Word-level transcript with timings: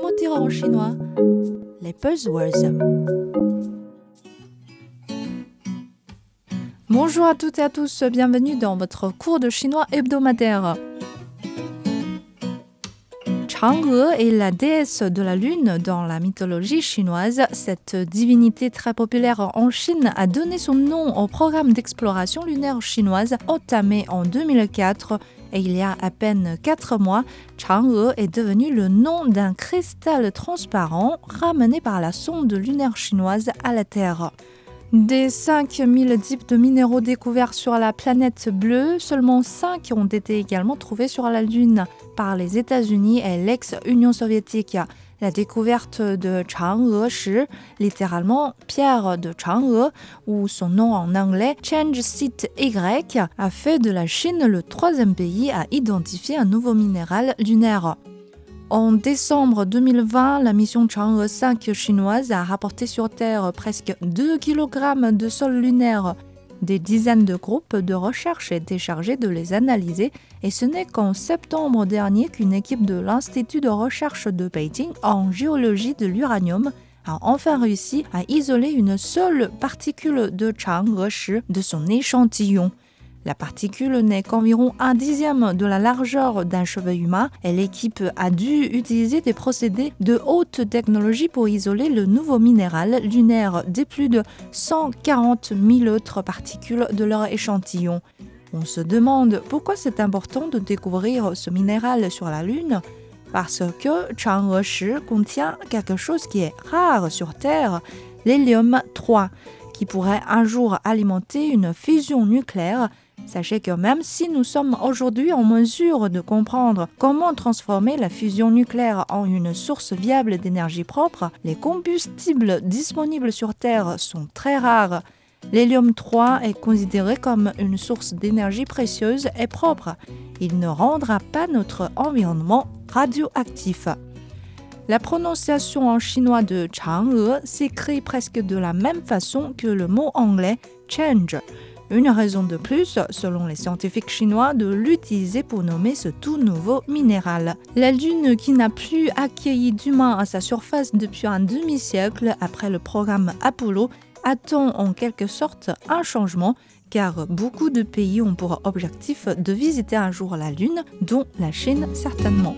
Comment 0.00 0.16
dire 0.16 0.32
en 0.32 0.48
chinois 0.48 0.92
Les 1.82 1.92
buzzwords. 1.92 2.72
Bonjour 6.88 7.26
à 7.26 7.34
toutes 7.34 7.58
et 7.58 7.62
à 7.62 7.68
tous, 7.68 8.04
bienvenue 8.04 8.56
dans 8.56 8.78
votre 8.78 9.10
cours 9.10 9.40
de 9.40 9.50
chinois 9.50 9.86
hebdomadaire. 9.92 10.76
Chang'e 13.60 14.14
est 14.18 14.30
la 14.30 14.52
déesse 14.52 15.02
de 15.02 15.20
la 15.20 15.36
lune 15.36 15.76
dans 15.84 16.06
la 16.06 16.18
mythologie 16.18 16.80
chinoise. 16.80 17.42
Cette 17.52 17.94
divinité 17.94 18.70
très 18.70 18.94
populaire 18.94 19.50
en 19.54 19.68
Chine 19.68 20.14
a 20.16 20.26
donné 20.26 20.56
son 20.56 20.72
nom 20.72 21.14
au 21.18 21.26
programme 21.26 21.74
d'exploration 21.74 22.42
lunaire 22.42 22.80
chinoise 22.80 23.36
entamé 23.48 24.06
en 24.08 24.22
2004 24.22 25.20
et 25.52 25.60
il 25.60 25.76
y 25.76 25.82
a 25.82 25.94
à 26.00 26.10
peine 26.10 26.56
4 26.62 26.96
mois, 26.96 27.22
Chang'e 27.58 28.14
est 28.16 28.34
devenu 28.34 28.74
le 28.74 28.88
nom 28.88 29.26
d'un 29.26 29.52
cristal 29.52 30.32
transparent 30.32 31.18
ramené 31.28 31.82
par 31.82 32.00
la 32.00 32.12
sonde 32.12 32.54
lunaire 32.54 32.96
chinoise 32.96 33.50
à 33.62 33.74
la 33.74 33.84
Terre. 33.84 34.32
Des 34.92 35.30
5000 35.30 36.18
types 36.20 36.48
de 36.48 36.56
minéraux 36.56 37.00
découverts 37.00 37.54
sur 37.54 37.74
la 37.74 37.92
planète 37.92 38.48
bleue, 38.52 38.98
seulement 38.98 39.44
5 39.44 39.92
ont 39.94 40.06
été 40.06 40.40
également 40.40 40.74
trouvés 40.74 41.06
sur 41.06 41.30
la 41.30 41.42
Lune 41.42 41.84
par 42.16 42.34
les 42.34 42.58
États-Unis 42.58 43.20
et 43.20 43.36
l'ex-Union 43.36 44.12
soviétique. 44.12 44.76
La 45.20 45.30
découverte 45.30 46.02
de 46.02 46.42
Chang'e 46.48 47.46
littéralement 47.78 48.54
pierre 48.66 49.16
de 49.16 49.32
Chang'e, 49.38 49.92
ou 50.26 50.48
son 50.48 50.70
nom 50.70 50.92
en 50.92 51.14
anglais 51.14 51.56
Change 51.62 52.00
Site 52.00 52.50
Y, 52.58 53.28
a 53.38 53.50
fait 53.50 53.78
de 53.78 53.92
la 53.92 54.08
Chine 54.08 54.44
le 54.44 54.60
troisième 54.64 55.14
pays 55.14 55.52
à 55.52 55.66
identifier 55.70 56.36
un 56.36 56.46
nouveau 56.46 56.74
minéral 56.74 57.36
lunaire. 57.38 57.96
En 58.70 58.92
décembre 58.92 59.64
2020, 59.64 60.44
la 60.44 60.52
mission 60.52 60.88
Chang'e 60.88 61.26
5 61.26 61.72
chinoise 61.72 62.30
a 62.30 62.44
rapporté 62.44 62.86
sur 62.86 63.10
Terre 63.10 63.52
presque 63.52 63.96
2 64.00 64.38
kg 64.38 65.10
de 65.10 65.28
sol 65.28 65.56
lunaire. 65.56 66.14
Des 66.62 66.78
dizaines 66.78 67.24
de 67.24 67.34
groupes 67.34 67.74
de 67.74 67.94
recherche 67.94 68.52
étaient 68.52 68.78
chargés 68.78 69.16
de 69.16 69.28
les 69.28 69.54
analyser 69.54 70.12
et 70.44 70.52
ce 70.52 70.66
n'est 70.66 70.84
qu'en 70.84 71.14
septembre 71.14 71.84
dernier 71.84 72.28
qu'une 72.28 72.52
équipe 72.52 72.86
de 72.86 72.94
l'Institut 72.94 73.60
de 73.60 73.68
recherche 73.68 74.28
de 74.28 74.46
Beijing 74.46 74.92
en 75.02 75.32
géologie 75.32 75.94
de 75.94 76.06
l'uranium 76.06 76.70
a 77.06 77.18
enfin 77.22 77.60
réussi 77.60 78.04
à 78.12 78.22
isoler 78.28 78.70
une 78.70 78.98
seule 78.98 79.50
particule 79.58 80.30
de 80.30 80.54
Chang'e 80.56 81.42
de 81.48 81.60
son 81.60 81.88
échantillon. 81.88 82.70
La 83.26 83.34
particule 83.34 83.98
n'est 83.98 84.22
qu'environ 84.22 84.72
un 84.78 84.94
dixième 84.94 85.52
de 85.52 85.66
la 85.66 85.78
largeur 85.78 86.46
d'un 86.46 86.64
cheveu 86.64 86.94
humain 86.94 87.28
et 87.44 87.52
l'équipe 87.52 88.02
a 88.16 88.30
dû 88.30 88.64
utiliser 88.64 89.20
des 89.20 89.34
procédés 89.34 89.92
de 90.00 90.18
haute 90.24 90.68
technologie 90.70 91.28
pour 91.28 91.46
isoler 91.46 91.90
le 91.90 92.06
nouveau 92.06 92.38
minéral 92.38 93.02
lunaire 93.02 93.62
des 93.68 93.84
plus 93.84 94.08
de 94.08 94.22
140 94.52 95.52
000 95.54 95.94
autres 95.94 96.22
particules 96.22 96.86
de 96.92 97.04
leur 97.04 97.26
échantillon. 97.26 98.00
On 98.54 98.64
se 98.64 98.80
demande 98.80 99.42
pourquoi 99.50 99.76
c'est 99.76 100.00
important 100.00 100.48
de 100.48 100.58
découvrir 100.58 101.32
ce 101.36 101.50
minéral 101.50 102.10
sur 102.10 102.26
la 102.26 102.42
Lune 102.42 102.80
parce 103.32 103.62
que 103.80 104.12
Chang'e 104.16 105.00
contient 105.06 105.56
quelque 105.68 105.96
chose 105.96 106.26
qui 106.26 106.40
est 106.40 106.54
rare 106.70 107.12
sur 107.12 107.34
Terre, 107.34 107.80
l'hélium 108.24 108.82
3, 108.94 109.30
qui 109.80 109.86
pourrait 109.86 110.20
un 110.28 110.44
jour 110.44 110.76
alimenter 110.84 111.48
une 111.48 111.72
fusion 111.72 112.26
nucléaire 112.26 112.90
Sachez 113.26 113.60
que 113.60 113.70
même 113.70 114.02
si 114.02 114.28
nous 114.28 114.44
sommes 114.44 114.76
aujourd'hui 114.82 115.32
en 115.32 115.42
mesure 115.42 116.10
de 116.10 116.20
comprendre 116.20 116.86
comment 116.98 117.32
transformer 117.32 117.96
la 117.96 118.10
fusion 118.10 118.50
nucléaire 118.50 119.06
en 119.08 119.24
une 119.24 119.54
source 119.54 119.94
viable 119.94 120.36
d'énergie 120.36 120.84
propre, 120.84 121.30
les 121.44 121.54
combustibles 121.54 122.60
disponibles 122.60 123.32
sur 123.32 123.54
Terre 123.54 123.98
sont 123.98 124.28
très 124.34 124.58
rares. 124.58 125.02
L'hélium 125.50 125.94
3 125.94 126.40
est 126.42 126.60
considéré 126.60 127.16
comme 127.16 127.52
une 127.58 127.78
source 127.78 128.12
d'énergie 128.12 128.66
précieuse 128.66 129.28
et 129.38 129.46
propre. 129.46 129.96
Il 130.42 130.58
ne 130.58 130.68
rendra 130.68 131.20
pas 131.32 131.46
notre 131.46 131.90
environnement 131.96 132.66
radioactif. 132.92 133.88
La 134.90 134.98
prononciation 134.98 135.88
en 135.88 136.00
chinois 136.00 136.42
de 136.42 136.68
Chang'e 136.72 137.38
s'écrit 137.44 138.00
presque 138.00 138.40
de 138.40 138.56
la 138.56 138.72
même 138.72 139.02
façon 139.02 139.54
que 139.56 139.68
le 139.68 139.86
mot 139.86 140.10
anglais 140.14 140.58
change. 140.88 141.36
Une 141.90 142.08
raison 142.08 142.42
de 142.42 142.56
plus, 142.56 142.98
selon 143.10 143.46
les 143.46 143.54
scientifiques 143.54 144.10
chinois, 144.10 144.52
de 144.52 144.66
l'utiliser 144.66 145.44
pour 145.44 145.62
nommer 145.62 145.94
ce 145.94 146.08
tout 146.08 146.38
nouveau 146.38 146.82
minéral. 146.88 147.54
La 147.76 147.92
Lune, 147.92 148.34
qui 148.34 148.50
n'a 148.50 148.68
plus 148.68 149.10
accueilli 149.10 149.70
d'humains 149.70 150.18
à 150.18 150.24
sa 150.24 150.40
surface 150.40 150.90
depuis 150.92 151.28
un 151.28 151.38
demi-siècle 151.38 152.34
après 152.40 152.68
le 152.68 152.80
programme 152.80 153.32
Apollo, 153.42 153.90
attend 154.24 154.70
en 154.70 154.92
quelque 154.92 155.28
sorte 155.28 155.70
un 155.88 156.02
changement 156.02 156.56
car 156.90 157.28
beaucoup 157.28 157.70
de 157.70 157.84
pays 157.84 158.20
ont 158.20 158.34
pour 158.34 158.60
objectif 158.64 159.28
de 159.28 159.52
visiter 159.52 159.94
un 159.94 160.10
jour 160.10 160.34
la 160.36 160.50
Lune, 160.50 160.82
dont 161.00 161.26
la 161.38 161.52
Chine 161.52 161.86
certainement. 161.94 162.56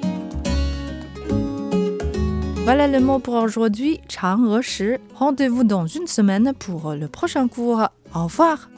Voilà 2.75 2.89
le 2.89 3.01
mot 3.01 3.19
pour 3.19 3.35
aujourd'hui, 3.35 4.01
Chang'e 4.09 4.63
Shi. 4.63 4.95
Rendez-vous 5.15 5.63
dans 5.63 5.87
une 5.87 6.07
semaine 6.07 6.55
pour 6.59 6.95
le 6.95 7.07
prochain 7.07 7.47
cours. 7.47 7.87
Au 8.15 8.25
revoir 8.25 8.71